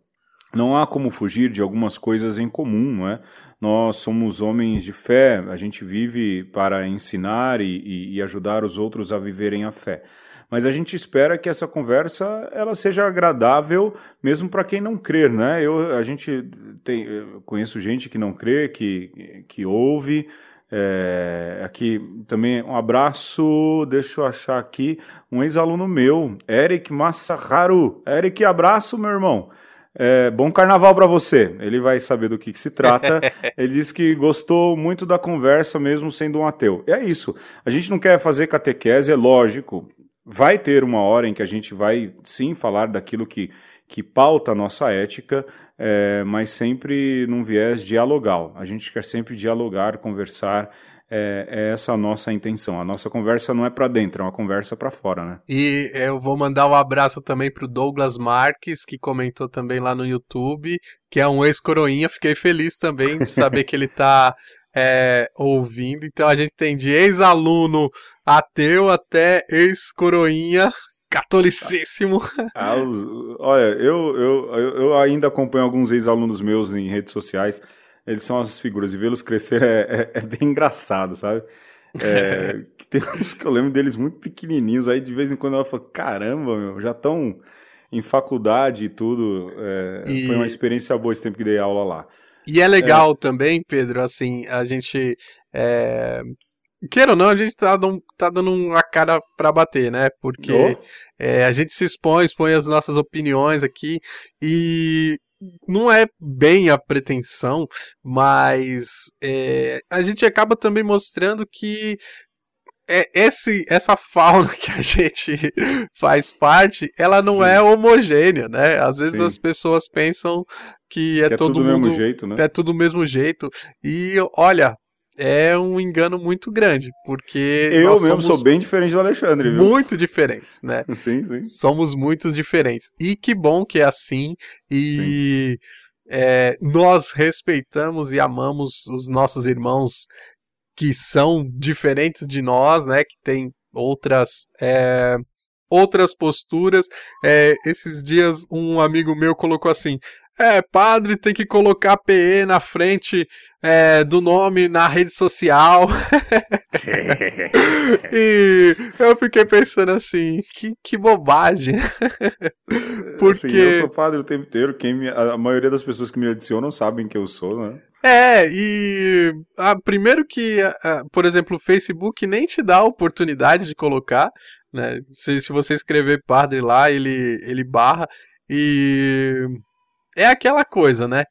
[0.54, 3.20] não há como fugir de algumas coisas em comum, não é?
[3.60, 9.12] Nós somos homens de fé, a gente vive para ensinar e, e, ajudar os outros
[9.12, 10.04] a viverem a fé
[10.50, 15.30] mas a gente espera que essa conversa ela seja agradável mesmo para quem não crer,
[15.30, 15.64] né?
[15.64, 16.50] Eu a gente
[16.84, 17.06] tem
[17.46, 20.28] conheço gente que não crê, que que ouve.
[20.72, 25.00] É, aqui também um abraço, deixa eu achar aqui,
[25.32, 28.04] um ex-aluno meu, Eric Massaharu.
[28.06, 29.48] Eric, abraço, meu irmão.
[30.02, 31.54] É, bom carnaval para você.
[31.60, 33.20] Ele vai saber do que, que se trata.
[33.58, 36.86] Ele disse que gostou muito da conversa, mesmo sendo um ateu.
[36.88, 37.36] E é isso.
[37.66, 39.90] A gente não quer fazer catequese, é lógico.
[40.26, 43.52] Vai ter uma hora em que a gente vai sim falar daquilo que,
[43.90, 45.46] que pauta a nossa ética,
[45.78, 48.54] é, mas sempre num viés dialogal.
[48.56, 50.70] A gente quer sempre dialogar, conversar
[51.10, 52.80] é, é essa a nossa intenção.
[52.80, 55.40] A nossa conversa não é para dentro, é uma conversa para fora, né?
[55.48, 60.06] E eu vou mandar um abraço também pro Douglas Marques, que comentou também lá no
[60.06, 60.78] YouTube,
[61.10, 62.10] que é um ex-coroinha.
[62.10, 64.36] Fiquei feliz também de saber que ele tá
[64.76, 66.06] é, ouvindo.
[66.06, 67.90] Então a gente tem de ex-aluno
[68.26, 70.72] ateu até ex-coroinha
[71.10, 72.20] catolicíssimo.
[72.54, 72.76] Ah,
[73.40, 77.60] olha, eu, eu, eu ainda acompanho alguns ex-alunos meus em redes sociais
[78.06, 81.44] eles são as figuras, e vê-los crescer é, é, é, bem engraçado, sabe?
[82.00, 85.66] É, tem uns que eu lembro deles muito pequenininhos, aí de vez em quando ela
[85.66, 87.40] fala, caramba, meu, já estão
[87.92, 89.52] em faculdade e tudo.
[89.58, 90.28] É, e...
[90.28, 92.08] Foi uma experiência boa esse tempo que dei aula lá.
[92.46, 93.16] E é legal é.
[93.16, 95.16] também, Pedro, assim, a gente.
[95.54, 96.22] É...
[96.90, 100.10] Queira ou não, a gente tá, dando, tá dando uma cara para bater, né?
[100.22, 100.82] Porque oh.
[101.20, 104.00] é, a gente se expõe, expõe as nossas opiniões aqui
[104.42, 105.20] e
[105.68, 107.68] não é bem a pretensão,
[108.04, 108.88] mas
[109.22, 111.98] é, a gente acaba também mostrando que
[112.90, 115.38] é, esse, essa fauna que a gente
[115.96, 117.44] faz parte, ela não Sim.
[117.44, 118.80] é homogênea, né?
[118.80, 119.26] Às vezes Sim.
[119.26, 120.44] as pessoas pensam
[120.90, 122.36] que é, que é todo tudo mundo, mesmo jeito, né?
[122.40, 123.50] É tudo do mesmo jeito.
[123.84, 124.76] E olha,
[125.20, 127.70] é um engano muito grande, porque.
[127.74, 129.62] Eu mesmo sou bem diferente do Alexandre, viu?
[129.62, 130.86] Muito diferentes, né?
[130.96, 131.40] sim, sim.
[131.40, 132.90] Somos muito diferentes.
[133.00, 134.36] E que bom que é assim.
[134.72, 135.60] E
[136.10, 140.08] é, nós respeitamos e amamos os nossos irmãos
[140.76, 143.04] que são diferentes de nós, né?
[143.04, 144.48] Que tem outras.
[144.62, 145.18] É,
[145.70, 146.88] outras posturas.
[147.24, 150.00] É, esses dias um amigo meu colocou assim:
[150.40, 153.28] é, padre tem que colocar PE na frente
[153.62, 155.90] é, do nome na rede social.
[158.14, 161.76] e eu fiquei pensando assim, que, que bobagem.
[163.20, 163.48] Porque...
[163.48, 166.30] Assim, eu sou padre o tempo inteiro, quem me, a maioria das pessoas que me
[166.30, 167.82] adicionam sabem que eu sou, né?
[168.02, 173.68] É, e a, primeiro que, a, por exemplo, o Facebook nem te dá a oportunidade
[173.68, 174.32] de colocar,
[174.74, 175.00] né?
[175.12, 178.08] Se, se você escrever padre lá, ele, ele barra.
[178.50, 179.46] E
[180.20, 181.24] é aquela coisa, né?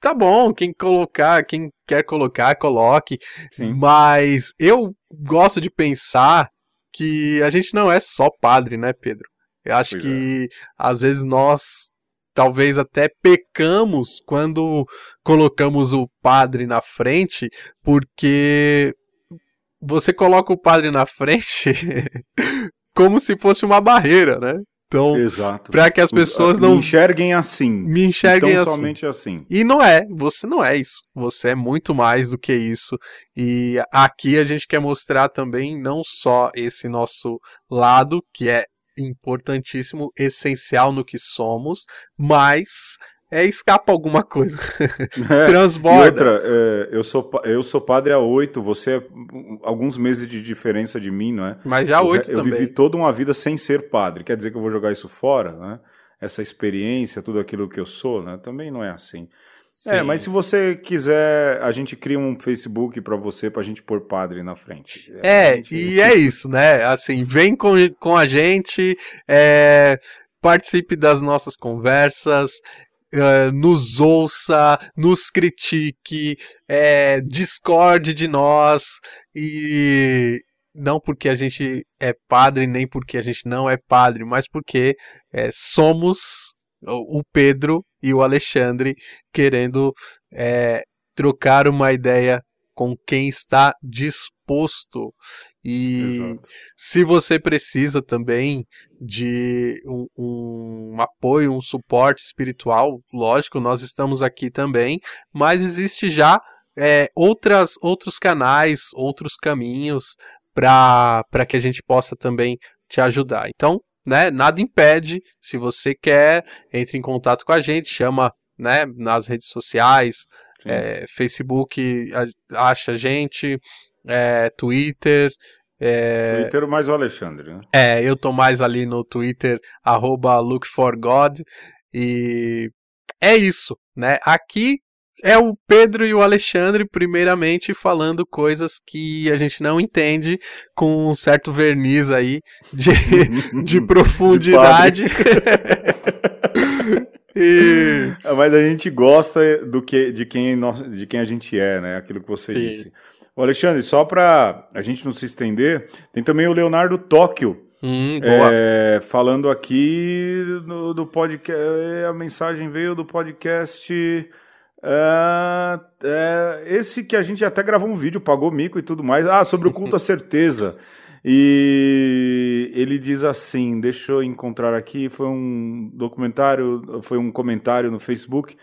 [0.00, 3.18] Tá bom, quem colocar, quem quer colocar, coloque.
[3.52, 3.74] Sim.
[3.74, 6.48] Mas eu gosto de pensar
[6.92, 9.28] que a gente não é só padre, né, Pedro?
[9.64, 10.48] Eu acho pois que é.
[10.78, 11.92] às vezes nós
[12.32, 14.86] talvez até pecamos quando
[15.22, 17.48] colocamos o padre na frente,
[17.82, 18.94] porque
[19.82, 21.72] você coloca o padre na frente
[22.94, 24.54] como se fosse uma barreira, né?
[24.90, 25.14] Então,
[25.70, 27.70] para que as pessoas não me enxerguem assim.
[27.70, 28.76] Me enxerguem então, assim.
[28.76, 29.46] somente assim.
[29.48, 31.04] E não é, você não é isso.
[31.14, 32.98] Você é muito mais do que isso.
[33.36, 37.38] E aqui a gente quer mostrar também não só esse nosso
[37.70, 38.64] lado, que é
[38.98, 41.84] importantíssimo, essencial no que somos,
[42.18, 42.98] mas
[43.30, 44.58] é escapa alguma coisa.
[45.30, 46.02] É, Transborda.
[46.02, 49.02] E outra, é, eu, sou, eu sou padre há oito, você é
[49.62, 51.58] alguns meses de diferença de mim, não é?
[51.64, 52.52] Mas já oito também.
[52.52, 54.24] Eu vivi toda uma vida sem ser padre.
[54.24, 55.80] Quer dizer que eu vou jogar isso fora, né?
[56.20, 58.38] Essa experiência, tudo aquilo que eu sou, né?
[58.42, 59.24] Também não é assim.
[59.24, 59.90] É, Sim.
[59.96, 64.02] É, mas se você quiser, a gente cria um Facebook para você, pra gente pôr
[64.02, 65.10] padre na frente.
[65.22, 65.74] É, gente...
[65.74, 66.84] e é isso, né?
[66.84, 68.96] Assim, vem com, com a gente,
[69.26, 69.98] é,
[70.40, 72.52] participe das nossas conversas,
[73.12, 76.36] Uh, nos ouça, nos critique,
[76.68, 78.84] é, discorde de nós
[79.34, 80.40] e
[80.72, 84.94] não porque a gente é padre, nem porque a gente não é padre, mas porque
[85.32, 86.54] é, somos
[86.86, 88.94] o Pedro e o Alexandre
[89.32, 89.92] querendo
[90.32, 90.82] é,
[91.14, 92.40] trocar uma ideia
[92.80, 95.12] com quem está disposto.
[95.62, 96.48] E Exato.
[96.74, 98.64] se você precisa também
[98.98, 104.98] de um, um, apoio, um suporte espiritual, lógico, nós estamos aqui também,
[105.30, 106.40] mas existe já
[106.74, 110.16] é, outras, outros canais, outros caminhos
[110.54, 112.56] para que a gente possa também
[112.88, 113.50] te ajudar.
[113.54, 118.86] Então, né, nada impede, se você quer, entre em contato com a gente, chama né,
[118.96, 120.26] nas redes sociais,
[120.64, 122.10] é, Facebook
[122.52, 123.58] acha a gente,
[124.06, 125.30] é, Twitter.
[125.78, 126.42] É...
[126.42, 127.60] Twitter mais o Alexandre, né?
[127.72, 131.42] É, eu tô mais ali no Twitter, arroba lookforgod.
[131.92, 132.70] E
[133.20, 134.18] é isso, né?
[134.22, 134.78] Aqui
[135.22, 140.38] é o Pedro e o Alexandre, primeiramente, falando coisas que a gente não entende,
[140.74, 142.40] com um certo verniz aí
[142.72, 142.90] de,
[143.62, 145.04] de profundidade.
[147.34, 151.80] e Mas a gente gosta do que, de, quem nós, de quem a gente é,
[151.80, 151.96] né?
[151.96, 152.60] Aquilo que você Sim.
[152.60, 152.92] disse.
[153.34, 157.66] Ô Alexandre, só para a gente não se estender, tem também o Leonardo Tóquio.
[157.82, 161.62] Hum, é, falando aqui do, do podcast,
[162.06, 164.28] a mensagem veio do podcast
[164.82, 169.26] é, é, esse que a gente até gravou um vídeo, pagou mico e tudo mais.
[169.26, 170.78] Ah, sobre o culto à certeza.
[171.24, 175.08] E ele diz assim: deixa eu encontrar aqui.
[175.08, 178.56] Foi um documentário, foi um comentário no Facebook.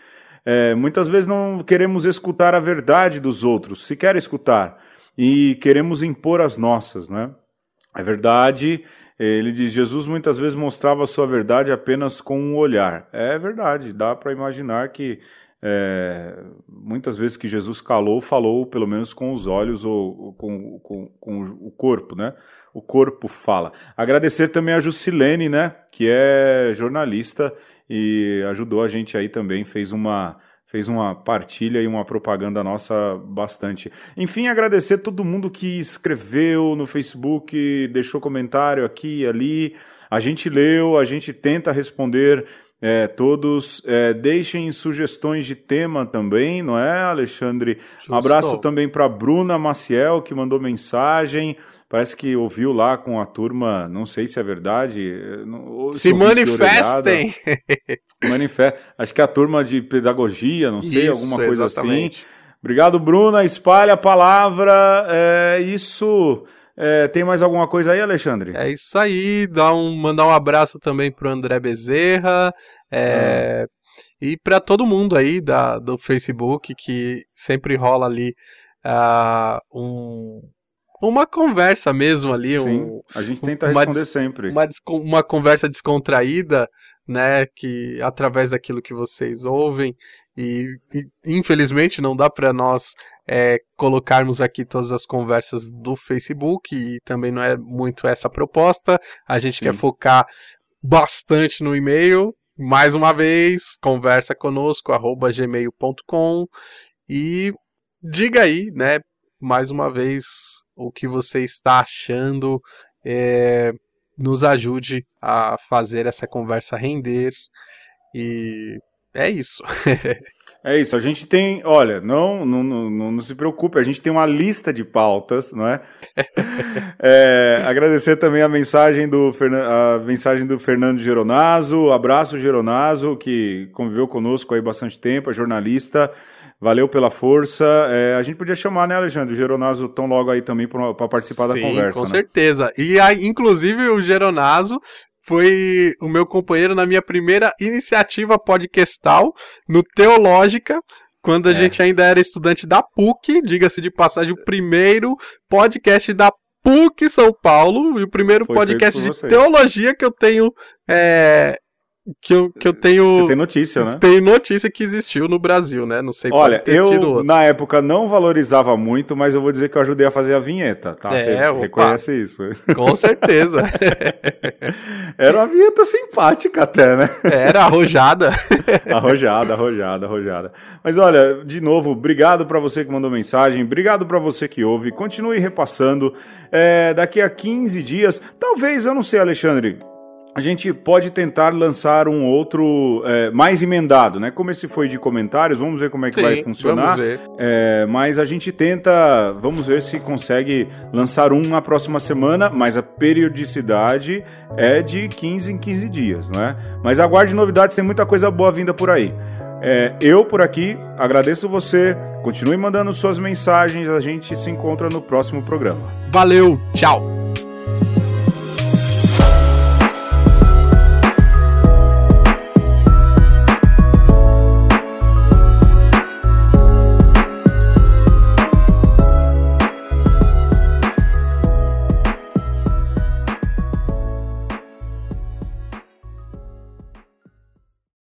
[0.44, 4.82] É, muitas vezes não queremos escutar a verdade dos outros, se quer escutar,
[5.16, 7.30] e queremos impor as nossas, né?
[7.94, 8.84] É verdade,
[9.18, 13.08] ele diz: Jesus muitas vezes mostrava a sua verdade apenas com um olhar.
[13.12, 15.20] É verdade, dá para imaginar que
[15.62, 16.36] é,
[16.68, 21.42] muitas vezes que Jesus calou, falou pelo menos com os olhos ou, com, com, com,
[21.42, 22.32] o corpo, né?
[22.72, 23.72] O corpo fala.
[23.96, 25.74] Agradecer também a Jusilene, né?
[25.90, 27.52] Que é jornalista
[27.90, 30.36] e ajudou a gente aí também, fez uma
[30.68, 33.90] fez uma partilha e uma propaganda nossa bastante.
[34.14, 39.76] Enfim, agradecer todo mundo que escreveu no Facebook, deixou comentário aqui e ali.
[40.10, 42.46] A gente leu, a gente tenta responder
[42.80, 47.78] é, todos é, deixem sugestões de tema também, não é, Alexandre?
[47.98, 48.12] Justo.
[48.12, 51.56] Um abraço também para Bruna Maciel, que mandou mensagem.
[51.88, 55.10] Parece que ouviu lá com a turma, não sei se é verdade.
[55.92, 57.34] Se, se manifestem!
[58.28, 58.76] Manifest...
[58.98, 61.80] Acho que é a turma de pedagogia, não sei, isso, alguma coisa assim.
[61.80, 62.16] exatamente.
[62.16, 62.38] assim.
[62.60, 63.44] Obrigado, Bruna.
[63.44, 65.06] Espalha a palavra.
[65.08, 66.44] É, isso.
[66.80, 68.56] É, tem mais alguma coisa aí, Alexandre?
[68.56, 69.48] É isso aí.
[69.48, 72.54] Dá um, mandar um abraço também pro André Bezerra.
[72.88, 73.78] É, ah.
[74.20, 78.32] E para todo mundo aí da, do Facebook que sempre rola ali
[78.86, 80.40] uh, um,
[81.02, 82.60] uma conversa mesmo ali.
[82.60, 84.50] Sim, um, a gente tenta responder sempre.
[84.50, 86.68] Uma, uma conversa descontraída,
[87.08, 87.46] né?
[87.56, 89.96] Que através daquilo que vocês ouvem.
[90.40, 92.94] E, e infelizmente não dá para nós
[93.26, 99.00] é, colocarmos aqui todas as conversas do Facebook e também não é muito essa proposta.
[99.26, 99.64] A gente Sim.
[99.64, 100.24] quer focar
[100.80, 102.32] bastante no e-mail.
[102.56, 106.46] Mais uma vez, conversa conosco, arroba gmail.com
[107.08, 107.52] e
[108.00, 109.00] diga aí, né,
[109.40, 110.24] mais uma vez,
[110.76, 112.60] o que você está achando.
[113.04, 113.72] É,
[114.16, 117.32] nos ajude a fazer essa conversa render.
[118.14, 118.78] E
[119.14, 119.62] é isso.
[120.64, 124.12] É isso, a gente tem, olha, não, não, não, não, se preocupe, a gente tem
[124.12, 125.80] uma lista de pautas, não é?
[126.98, 129.32] é agradecer também a mensagem do,
[129.64, 136.10] a mensagem do Fernando Geronazo, abraço Geronazo, que conviveu conosco aí bastante tempo, é jornalista,
[136.60, 137.64] valeu pela força.
[137.90, 141.48] É, a gente podia chamar, né, Alexandre, o Geronazo tão logo aí também para participar
[141.48, 141.98] Sim, da conversa.
[141.98, 142.10] Com né?
[142.10, 142.72] certeza.
[142.76, 144.80] E aí, inclusive o Geronazo
[145.28, 149.34] foi o meu companheiro na minha primeira iniciativa podcastal
[149.68, 150.80] no Teológica,
[151.20, 151.54] quando a é.
[151.54, 155.14] gente ainda era estudante da PUC, diga-se de passagem, o primeiro
[155.46, 156.32] podcast da
[156.64, 160.50] PUC São Paulo e o primeiro foi podcast de teologia que eu tenho
[160.88, 161.58] é,
[162.20, 163.20] que eu, que eu tenho.
[163.20, 163.96] Você tem notícia, né?
[164.00, 166.00] Tem notícia que existiu no Brasil, né?
[166.00, 169.82] Não sei Olha, eu na época não valorizava muito, mas eu vou dizer que eu
[169.82, 171.14] ajudei a fazer a vinheta, tá?
[171.14, 172.42] É, Você opa, reconhece isso.
[172.74, 173.62] Com certeza.
[175.18, 177.10] Era uma vinheta simpática até, né?
[177.24, 178.30] Era arrojada.
[178.90, 180.52] arrojada, arrojada, arrojada.
[180.82, 184.90] Mas olha, de novo, obrigado para você que mandou mensagem, obrigado para você que ouve.
[184.90, 186.14] Continue repassando.
[186.50, 189.78] É, daqui a 15 dias, talvez, eu não sei, Alexandre
[190.38, 194.30] a gente pode tentar lançar um outro é, mais emendado, né?
[194.30, 196.96] Como esse foi de comentários, vamos ver como é que Sim, vai funcionar.
[196.96, 197.20] Vamos ver.
[197.36, 202.76] É, mas a gente tenta, vamos ver se consegue lançar um na próxima semana, mas
[202.76, 204.24] a periodicidade
[204.56, 206.56] é de 15 em 15 dias, não é?
[206.84, 209.12] Mas aguarde novidades, tem muita coisa boa vinda por aí.
[209.60, 215.02] É, eu por aqui agradeço você, continue mandando suas mensagens, a gente se encontra no
[215.02, 215.82] próximo programa.
[216.12, 217.17] Valeu, tchau!